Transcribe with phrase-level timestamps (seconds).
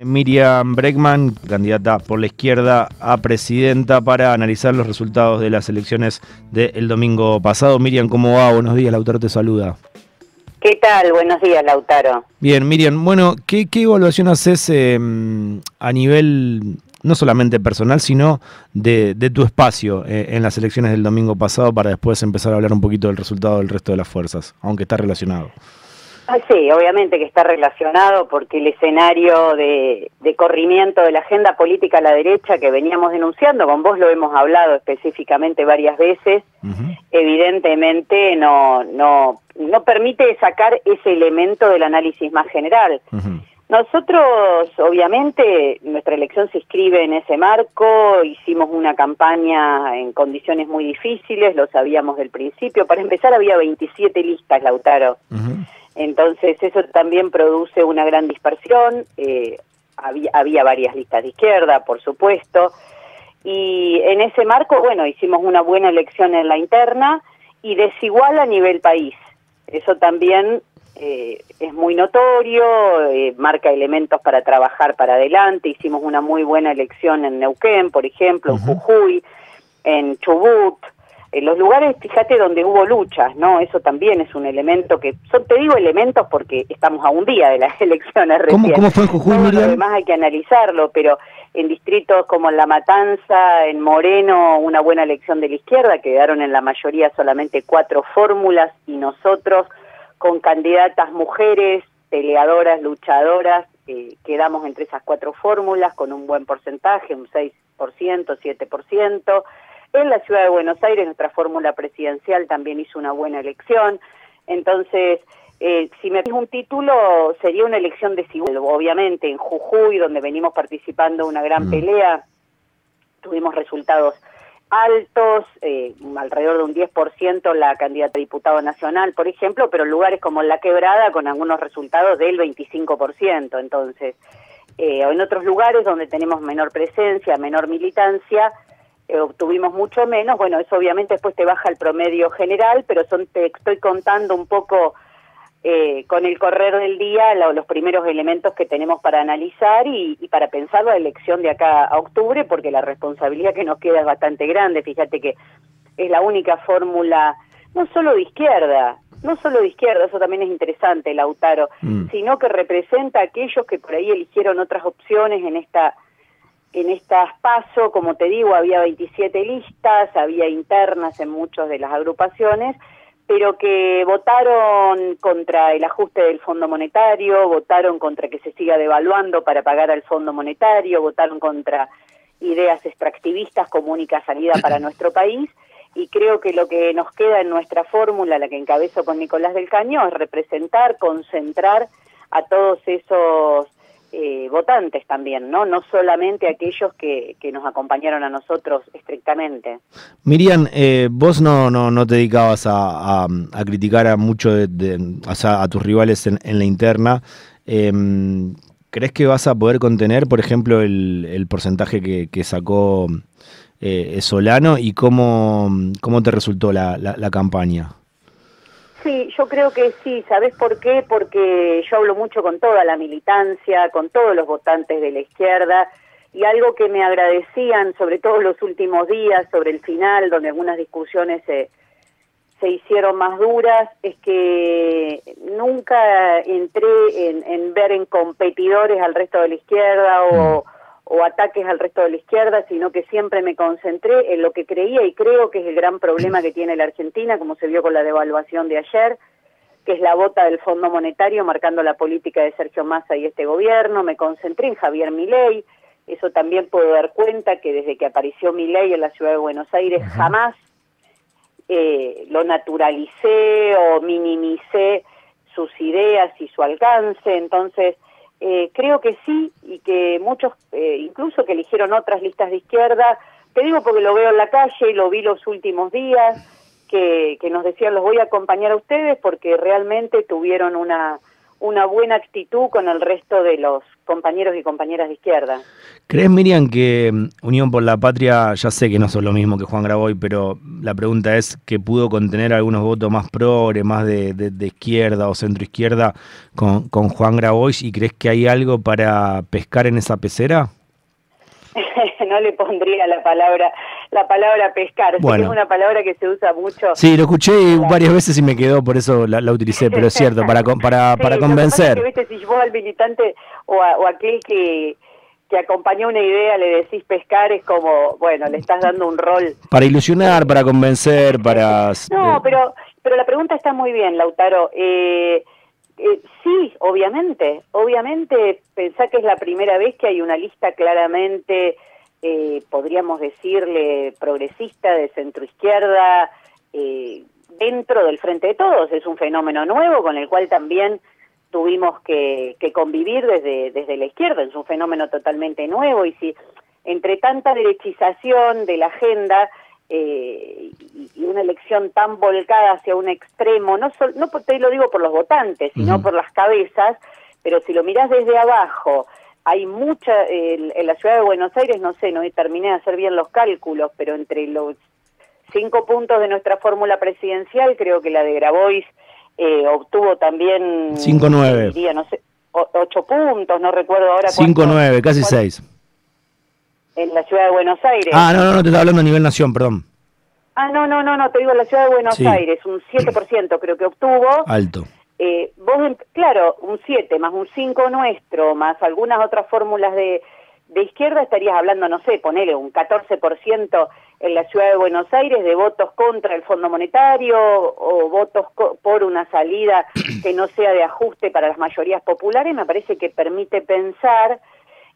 [0.00, 6.20] Miriam Breckman, candidata por la izquierda a presidenta para analizar los resultados de las elecciones
[6.52, 7.80] del domingo pasado.
[7.80, 8.52] Miriam, ¿cómo va?
[8.52, 9.76] Buenos días, Lautaro te saluda.
[10.60, 11.10] ¿Qué tal?
[11.10, 12.24] Buenos días, Lautaro.
[12.38, 18.40] Bien, Miriam, bueno, ¿qué, evaluación haces em, a nivel no solamente personal, sino
[18.74, 22.72] de, tu espacio eh, en las elecciones del domingo pasado para después empezar a hablar
[22.72, 25.50] un poquito del resultado del resto de las fuerzas, aunque está relacionado?
[26.30, 31.98] Ah, sí, obviamente que está relacionado porque el escenario de, corrimiento de la agenda política
[31.98, 36.44] a la derecha que veníamos denunciando, con vos lo hemos hablado específicamente varias veces,
[37.10, 43.00] evidentemente no, no, no permite sacar ese elemento del análisis más general.
[43.70, 50.84] Nosotros, obviamente, nuestra elección se inscribe en ese marco, hicimos una campaña en condiciones muy
[50.84, 52.86] difíciles, lo sabíamos del principio.
[52.86, 55.16] Para empezar, había 27 listas, Lautaro.
[55.98, 59.04] Entonces eso también produce una gran dispersión.
[59.16, 59.58] Eh,
[59.96, 62.70] había, había varias listas de izquierda, por supuesto.
[63.42, 67.20] Y en ese marco, bueno, hicimos una buena elección en la interna
[67.62, 69.16] y desigual a nivel país.
[69.66, 70.62] Eso también
[70.94, 72.62] eh, es muy notorio,
[73.10, 75.70] eh, marca elementos para trabajar para adelante.
[75.70, 79.24] Hicimos una muy buena elección en Neuquén, por ejemplo, en Jujuy,
[79.82, 80.78] en Chubut,
[81.30, 83.60] en los lugares, fíjate, donde hubo luchas, ¿no?
[83.60, 87.50] Eso también es un elemento que, son, te digo elementos porque estamos a un día
[87.50, 91.18] de las elecciones ¿Cómo, ¿Cómo, fue en Jujuy, Además hay que analizarlo, pero
[91.52, 96.52] en distritos como La Matanza, en Moreno, una buena elección de la izquierda, quedaron en
[96.52, 99.66] la mayoría solamente cuatro fórmulas y nosotros
[100.16, 107.14] con candidatas mujeres, peleadoras, luchadoras, eh, quedamos entre esas cuatro fórmulas con un buen porcentaje,
[107.14, 109.44] un 6%, 7%.
[110.00, 113.98] En la ciudad de Buenos Aires, nuestra fórmula presidencial también hizo una buena elección.
[114.46, 115.20] Entonces,
[115.58, 118.56] eh, si me pides un título, sería una elección desigual.
[118.58, 121.70] Obviamente, en Jujuy, donde venimos participando una gran mm.
[121.70, 122.24] pelea,
[123.22, 124.14] tuvimos resultados
[124.70, 130.20] altos, eh, alrededor de un 10% la candidata a diputado nacional, por ejemplo, pero lugares
[130.20, 133.58] como La Quebrada con algunos resultados del 25%.
[133.58, 134.14] Entonces,
[134.76, 138.52] eh, en otros lugares donde tenemos menor presencia, menor militancia,
[139.08, 143.26] eh, obtuvimos mucho menos, bueno, eso obviamente después te baja el promedio general, pero son
[143.26, 144.94] te estoy contando un poco
[145.64, 150.48] eh, con el correr del día los primeros elementos que tenemos para analizar y, para
[150.48, 154.46] pensar la elección de acá a octubre, porque la responsabilidad que nos queda es bastante
[154.46, 154.82] grande.
[154.82, 155.34] Fíjate que
[155.96, 157.34] es la única fórmula,
[157.74, 162.10] no solo de izquierda, no solo de izquierda, eso también es interesante, Lautaro, mm.
[162.10, 165.94] sino que representa a aquellos que por ahí eligieron otras opciones en esta
[166.72, 171.92] en estas PASO, como te digo, había 27 listas, había internas en muchas de las
[171.92, 172.76] agrupaciones,
[173.26, 179.44] pero que votaron contra el ajuste del Fondo Monetario, votaron contra que se siga devaluando
[179.44, 181.88] para pagar al Fondo Monetario, votaron contra
[182.40, 185.50] ideas extractivistas como única salida para nuestro país,
[185.94, 189.54] y creo que lo que nos queda en nuestra fórmula, la que encabezo con Nicolás
[189.54, 191.88] del Caño, es representar, concentrar
[192.30, 193.68] a todos esos
[194.10, 195.66] eh, votantes también, ¿no?
[195.66, 199.80] No solamente aquellos que, que, nos acompañaron a nosotros estrictamente.
[200.24, 205.68] Miriam, eh, vos no, no, no te dedicabas a, a, criticar a mucho de, a
[205.68, 207.22] tus rivales en, la interna.
[207.66, 208.54] Em,
[208.88, 213.08] ¿Crees que vas a poder contener, por ejemplo, el, el porcentaje que, sacó
[213.80, 215.70] eh, Solano y cómo,
[216.00, 217.97] cómo te resultó la, la campaña?
[219.02, 220.24] Sí, yo creo que sí.
[220.28, 221.04] ¿Sabes por qué?
[221.08, 225.88] Porque yo hablo mucho con toda la militancia, con todos los votantes de la izquierda,
[226.32, 230.76] y algo que me agradecían, sobre todo los últimos días, sobre el final, donde algunas
[230.76, 231.70] discusiones se,
[232.60, 235.22] se hicieron más duras, es que
[235.56, 240.77] nunca entré en, en ver en competidores al resto de la izquierda o mm
[241.10, 244.66] o ataques al resto de la izquierda, sino que siempre me concentré en lo que
[244.66, 247.80] creía y creo que es el gran problema que tiene la Argentina, como se vio
[247.80, 249.18] con la devaluación de ayer,
[249.86, 253.46] que es la bota del Fondo Monetario marcando la política de Sergio Massa y este
[253.46, 254.02] gobierno.
[254.02, 255.64] Me concentré en Javier Milei,
[256.06, 259.72] eso también puedo dar cuenta que desde que apareció Milei en la ciudad de Buenos
[259.72, 260.54] Aires jamás
[261.68, 265.04] eh, lo naturalicé o minimicé
[265.54, 267.96] sus ideas y su alcance, entonces
[268.40, 273.18] eh, creo que sí y que muchos, eh, incluso que eligieron otras listas de izquierda,
[273.52, 276.46] te digo porque lo veo en la calle y lo vi los últimos días,
[276.88, 281.18] que, que nos decían los voy a acompañar a ustedes porque realmente tuvieron una,
[281.60, 285.60] una buena actitud con el resto de los compañeros y compañeras de izquierda.
[286.06, 289.58] ¿Crees, Miriam, que mm, Unión por la Patria, ya sé que no son lo mismo
[289.58, 294.06] que Juan Graboy, pero la pregunta es que pudo contener algunos votos más progre, más
[294.06, 296.14] de, izquierda o centro izquierda
[296.54, 300.68] con, con Juan Graboy y crees que hay algo para pescar en esa pecera?
[302.28, 303.72] no le pondría la palabra
[304.10, 306.94] la palabra pescar, es una palabra que se usa mucho.
[306.94, 310.46] Sí, lo escuché varias veces y me quedó, por eso la, utilicé, pero es cierto,
[310.46, 312.02] para para, para convencer.
[312.12, 313.34] Que, si vos al militante
[313.66, 314.96] o, o aquel que
[315.48, 319.54] que acompañó una idea le decís pescar es como, bueno, le estás dando un rol.
[319.70, 321.92] Para ilusionar, para convencer, para...
[322.10, 324.70] No, pero, pero la pregunta está muy bien, Lautaro.
[324.74, 325.42] Eh,
[325.96, 331.76] eh, sí, obviamente, obviamente pensá que es la primera vez que hay una lista claramente,
[332.22, 336.30] eh, podríamos decirle, progresista, de centroizquierda,
[336.72, 337.24] eh,
[337.58, 338.90] dentro del Frente de Todos.
[338.92, 341.00] Es un fenómeno nuevo con el cual también
[341.50, 344.42] tuvimos que, que convivir desde, desde la izquierda.
[344.42, 346.34] Es un fenómeno totalmente nuevo y si
[346.84, 349.50] entre tanta derechización de la agenda
[349.90, 350.70] eh,
[351.14, 355.12] y una elección tan volcada hacia un extremo, no, no te lo digo por los
[355.12, 356.98] votantes, sino por las cabezas,
[357.42, 359.06] pero si lo mirás desde abajo,
[359.48, 363.16] hay mucha, en la ciudad de Buenos Aires, no sé, no terminé de hacer bien
[363.16, 364.76] los cálculos, pero entre los
[365.52, 368.84] cinco puntos de nuestra fórmula presidencial, creo que la de Grabois
[369.38, 370.96] eh, obtuvo también...
[370.96, 371.94] 5-9.
[371.94, 372.20] No sé,
[372.52, 374.28] ocho puntos, no recuerdo ahora.
[374.28, 375.62] 5-9, casi 6
[376.96, 378.12] en la ciudad de Buenos Aires.
[378.12, 379.84] Ah, no, no, no, te estaba hablando a nivel nación, perdón.
[380.56, 383.76] Ah, no, no, no, no, te digo la ciudad de Buenos Aires, un 7% creo
[383.76, 384.26] que obtuvo.
[384.46, 384.84] Alto.
[385.18, 390.22] Eh, vos, claro, un 7 más un 5 nuestro, más algunas otras fórmulas de,
[390.68, 393.88] de izquierda, estarías hablando, no sé, ponele un 14%
[394.20, 398.46] en la ciudad de Buenos Aires de votos contra el Fondo Monetario o votos
[398.82, 399.86] por una salida
[400.22, 404.40] que no sea de ajuste para las mayorías populares, me parece que permite pensar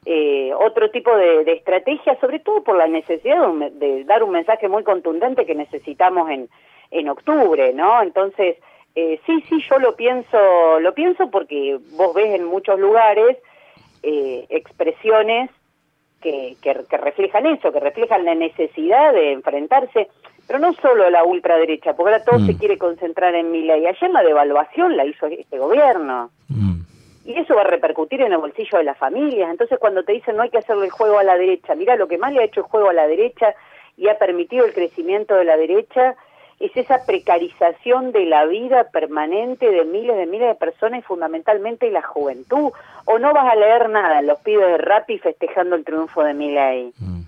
[0.04, 4.82] eh, otro tipo de, estrategia, sobre todo por la necesidad de, dar un mensaje muy
[4.82, 6.48] contundente que necesitamos en,
[6.90, 8.02] en octubre, ¿no?
[8.02, 8.56] Entonces,
[8.94, 13.38] eh, sí, sí, yo lo pienso, lo pienso porque vos ves en muchos lugares
[14.02, 15.50] eh, expresiones
[16.20, 20.08] que, que, reflejan eso, que reflejan la necesidad de enfrentarse,
[20.46, 22.58] pero no solo la ultraderecha, porque ahora todo se mm.
[22.58, 23.86] quiere concentrar en mi ley.
[23.86, 26.30] Ayer la devaluación la hizo este gobierno.
[26.48, 26.82] Mm.
[27.24, 29.50] Y eso va a repercutir en el bolsillo de las familias.
[29.50, 32.08] Entonces cuando te dicen no hay que hacerle el juego a la derecha, mira, lo
[32.08, 33.54] que más le ha hecho el juego a la derecha
[33.96, 36.16] y ha permitido el crecimiento de la derecha
[36.62, 41.90] es esa precarización de la vida permanente de miles de miles de personas y fundamentalmente
[41.90, 42.70] la juventud.
[43.04, 46.92] O no vas a leer nada los pibes de Rappi festejando el triunfo de Milei.
[46.98, 47.22] Mm.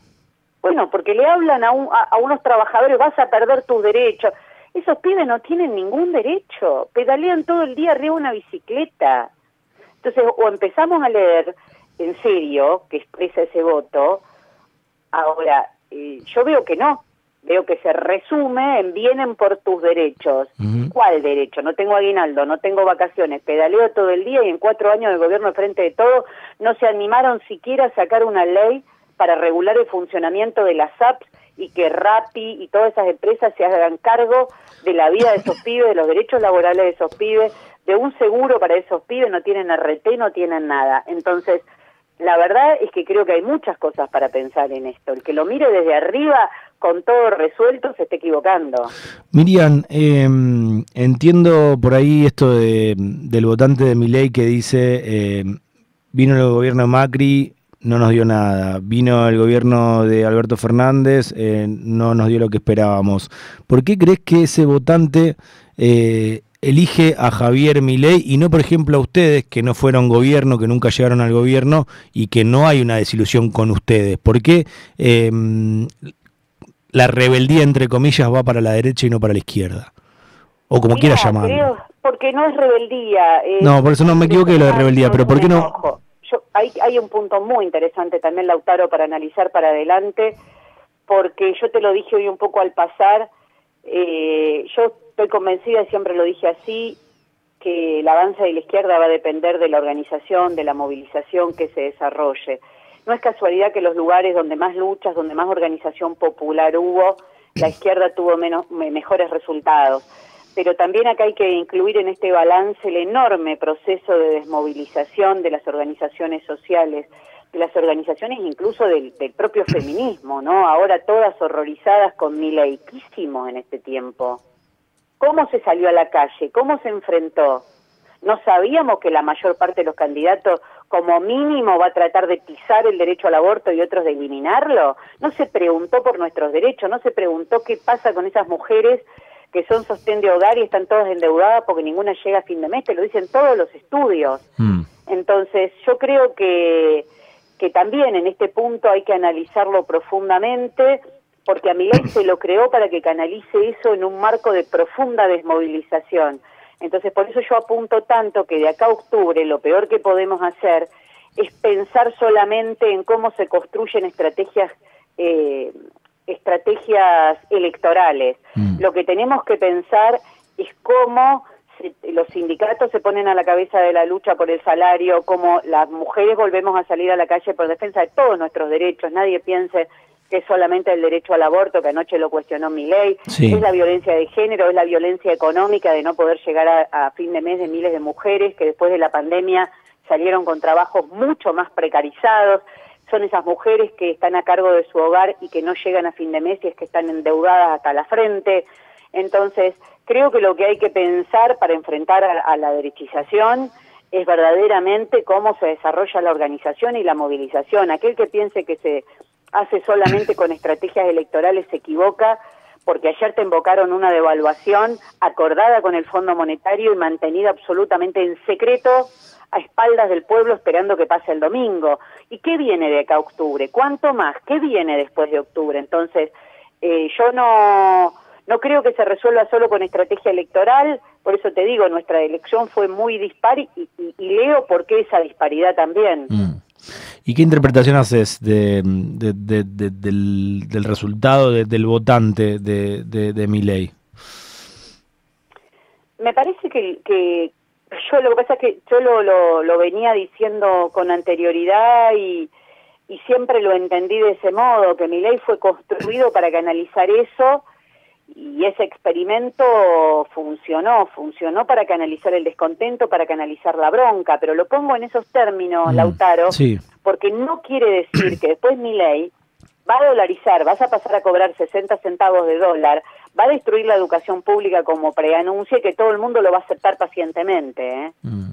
[0.63, 4.33] Bueno, porque le hablan a, a, unos trabajadores, vas a perder tus derechos.
[4.73, 9.31] Esos pibes no tienen ningún derecho, pedalean todo el día arriba de una bicicleta.
[9.97, 11.55] Entonces, o empezamos a leer
[11.99, 14.23] en serio que expresa ese voto,
[15.11, 17.05] ahora, eh, yo veo que no,
[17.44, 20.49] veo que se resume en vienen por tus derechos.
[20.93, 21.62] ¿Cuál derecho?
[21.62, 25.19] No tengo aguinaldo, no tengo vacaciones, pedaleo todo el día y en cuatro años de
[25.19, 26.25] gobierno frente de todo
[26.58, 28.85] no se animaron siquiera a sacar una ley
[29.17, 31.26] para regular el funcionamiento de las apps
[31.56, 34.49] y que Rappi y todas esas empresas se hagan cargo
[34.85, 37.52] de la vida de esos pibes, de los derechos laborales de esos pibes,
[37.87, 41.05] de un seguro para esos pibes, no tienen RT, no tienen nada.
[41.06, 41.62] Entonces,
[42.19, 45.12] la verdad es que creo que hay muchas cosas para pensar en esto.
[45.12, 48.88] El que lo mire desde arriba con todo resuelto se está equivocando.
[49.32, 55.58] Miriam, em, entiendo por ahí esto de, del votante de mi ley que dice, em,
[56.12, 61.66] vino el gobierno Macri, no nos dio nada, vino el gobierno de Alberto Fernández, eh,
[61.68, 63.30] no nos dio lo que esperábamos.
[63.66, 65.37] ¿Por qué crees que ese votante...
[66.64, 70.59] Eh, elige a Javier Milei y no, por ejemplo, a ustedes que no fueron gobierno,
[70.59, 74.18] que nunca llegaron al gobierno y que no hay una desilusión con ustedes?
[74.18, 74.66] ¿Por qué
[74.99, 75.87] em,
[76.90, 79.92] la rebeldía, entre comillas, va para la derecha y no para la izquierda?
[80.68, 81.76] O como quiera llamarlo.
[82.00, 83.42] porque no es rebeldía.
[83.61, 86.00] no, por eso no me equivoqué lo de rebeldía, pero ¿por qué no?
[86.52, 90.37] hay, hay un punto muy interesante también, Lautaro, para analizar para adelante,
[91.06, 93.28] porque yo te lo dije hoy un poco al pasar,
[93.85, 96.99] eh, yo estoy convencida, y siempre lo dije así,
[97.61, 101.54] que el avance de la izquierda va a depender de la organización, de la movilización
[101.54, 102.59] que se desarrolle.
[103.06, 107.16] No es casualidad que los lugares donde más luchas, donde más organización popular hubo,
[107.54, 110.04] la izquierda tuvo menos, mejores resultados.
[110.56, 115.50] Pero también acá hay que incluir en este balance el enorme proceso de desmovilización de
[115.52, 117.06] las organizaciones sociales,
[117.52, 120.66] de las organizaciones incluso del, del propio feminismo, ¿no?
[120.66, 124.42] Ahora todas horrorizadas con mi en este tiempo.
[125.18, 126.50] ¿Cómo se salió a la calle?
[126.52, 127.64] ¿Cómo se enfrentó?
[128.23, 132.38] ¿No sabíamos que la mayor parte de los candidatos como mínimo va a tratar de
[132.38, 134.97] pisar el derecho al aborto y otros de eliminarlo?
[135.21, 139.02] No se preguntó por nuestros derechos, no se preguntó qué pasa con esas mujeres
[139.52, 142.68] que son sostén de hogar y están todas endeudadas porque ninguna llega a fin de
[142.68, 144.40] mes, te lo dicen todos los estudios.
[144.59, 144.83] Mm.
[145.06, 147.06] Entonces, yo creo que,
[147.59, 151.02] que también en este punto hay que analizarlo profundamente,
[151.45, 155.29] porque a Milei se lo creó para que canalice eso en un marco de profunda
[155.29, 156.41] desmovilización.
[156.81, 160.43] Entonces, por eso yo apunto tanto que de acá a octubre lo peor que podemos
[160.43, 160.89] hacer
[161.37, 164.71] es pensar solamente en cómo se construyen estrategias
[165.17, 165.73] eh,
[166.27, 168.37] estrategias electorales.
[168.55, 168.81] Mm.
[168.81, 170.19] Lo que tenemos que pensar
[170.57, 171.45] es cómo
[172.05, 175.91] los sindicatos se ponen a la cabeza de la lucha por el salario, cómo las
[175.91, 179.13] mujeres volvemos a salir a la calle por defensa de todos nuestros derechos.
[179.13, 179.89] Nadie piense
[180.31, 183.73] que es solamente el derecho al aborto, que anoche lo cuestionó mi ley, es la
[183.73, 187.59] violencia de género, es la violencia económica de no poder llegar a, fin de mes
[187.59, 189.71] de miles de mujeres que después de la pandemia
[190.09, 192.62] salieron con trabajos mucho más precarizados,
[193.11, 196.12] son esas mujeres que están a cargo de su hogar y que no llegan a
[196.12, 198.64] fin de mes y es que están endeudadas hasta la frente.
[199.12, 199.75] Entonces,
[200.07, 203.71] creo que lo que hay que pensar para enfrentar a la derechización
[204.14, 207.90] es verdaderamente cómo se desarrolla la organización y la movilización.
[207.90, 209.04] Aquel que piense que se
[209.54, 212.38] hace solamente con estrategias electorales se equivoca
[212.84, 218.37] porque ayer te invocaron una devaluación acordada con el Fondo Monetario y mantenida absolutamente en
[218.44, 219.08] secreto
[219.50, 221.99] a espaldas del pueblo esperando que pase el domingo.
[222.28, 223.70] ¿Y qué viene de acá a octubre?
[223.70, 224.37] ¿Cuánto más?
[224.46, 225.78] ¿Qué viene después de octubre?
[225.78, 226.30] Entonces,
[226.82, 228.12] eh, yo no,
[228.46, 232.68] no creo que se resuelva solo con estrategia electoral, por eso te digo, nuestra elección
[232.68, 233.68] fue muy dispar y,
[234.18, 236.26] leo por qué esa disparidad también.
[236.28, 236.53] Mm.
[237.26, 243.90] ¿Y qué interpretación haces de, del, resultado del votante de, mi ley?
[246.19, 247.50] Me parece que,
[248.12, 252.50] yo lo que pasa es que yo lo, lo, venía diciendo con anterioridad y,
[253.09, 257.64] y, siempre lo entendí de ese modo, que mi ley fue construido para canalizar eso
[258.28, 259.64] y ese experimento
[260.33, 265.26] funcionó, funcionó para canalizar el descontento, para canalizar la bronca, pero lo pongo en esos
[265.26, 266.49] términos, mm, Lautaro,
[267.02, 269.31] porque no quiere decir que después mi ley
[269.88, 273.02] va a dolarizar, vas a pasar a cobrar 60 centavos de dólar,
[273.38, 276.59] va a destruir la educación pública como preanuncia y que todo el mundo lo va
[276.59, 277.88] a aceptar pacientemente.
[277.88, 278.12] ¿eh?
[278.23, 278.52] Mm.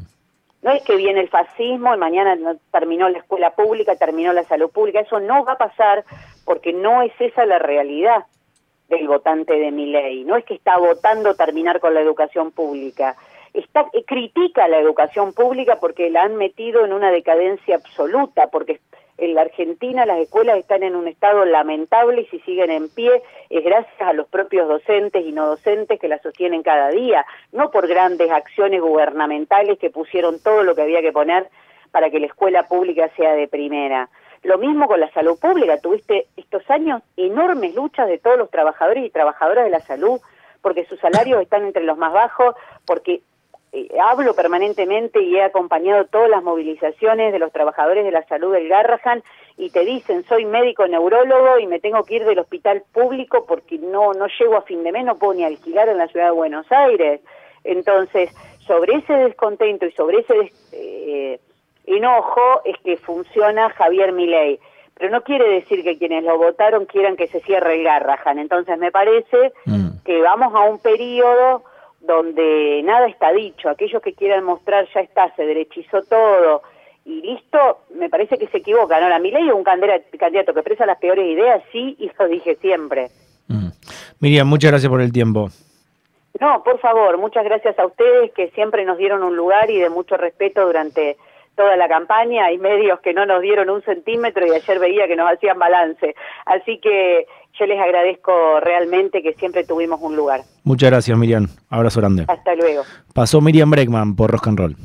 [0.64, 2.38] No es que viene el fascismo y mañana
[2.72, 6.04] terminó la escuela pública, terminó la salud pública, eso no va a pasar
[6.46, 8.26] porque no es esa la realidad
[8.92, 10.24] del votante de mi ley.
[10.24, 13.16] No es que está votando terminar con la educación pública.
[13.54, 18.80] Está, eh, critica la educación pública porque la han metido en una decadencia absoluta, porque
[19.18, 23.22] en la Argentina las escuelas están en un estado lamentable y si siguen en pie
[23.50, 27.72] es gracias a los propios docentes y no docentes que las sostienen cada día, no
[27.72, 31.50] por grandes acciones gubernamentales que pusieron todo lo que había que poner
[31.92, 34.10] para que la escuela pública sea de primera.
[34.44, 39.06] Lo mismo con la salud pública, tuviste estos años enormes luchas de todos los trabajadores
[39.06, 40.20] y trabajadoras de la salud,
[40.62, 42.56] porque sus salarios están entre los más bajos,
[42.86, 43.22] porque
[43.74, 48.52] eh, hablo permanentemente y he acompañado todas las movilizaciones de los trabajadores de la salud
[48.52, 49.24] del Garrahan
[49.58, 53.78] y te dicen soy médico neurólogo y me tengo que ir del hospital público porque
[53.78, 56.32] no no llego a fin de mes, no puedo ni alquilar en la ciudad de
[56.32, 57.22] Buenos Aires.
[57.64, 58.30] Entonces,
[58.68, 61.40] sobre ese descontento y sobre ese eh,
[61.86, 64.60] enojo es que funciona Javier Milei.
[64.98, 68.40] Pero no quiere decir que quienes lo votaron quieran que se cierre el Garrahan.
[68.40, 70.04] Entonces me parece mm.
[70.06, 71.64] que vamos a un periodo
[72.02, 73.70] donde nada está dicho.
[73.70, 76.62] Aquellos que quieran mostrar ya está, se derechizó todo
[77.06, 79.04] y listo, me parece que se equivocan.
[79.04, 83.10] Ahora, Milei es un candidato que expresa las peores ideas, sí, y lo dije siempre.
[83.48, 83.70] Mm.
[84.20, 85.50] Miriam, muchas gracias por el tiempo.
[86.40, 89.90] No, por favor, muchas gracias a ustedes que siempre nos dieron un lugar y de
[89.90, 91.18] mucho respeto durante
[91.56, 95.16] toda la campaña, hay medios que no nos dieron un centímetro y ayer veía que
[95.16, 96.16] nos hacían balance.
[96.46, 97.26] Así que
[97.60, 100.42] yo les agradezco realmente que siempre tuvimos un lugar.
[100.64, 101.48] Muchas gracias, Miriam.
[101.70, 102.26] Abrazo grande.
[102.28, 102.84] Hasta luego.
[103.14, 104.76] Pasó Miriam Breckman por Rock and Roll.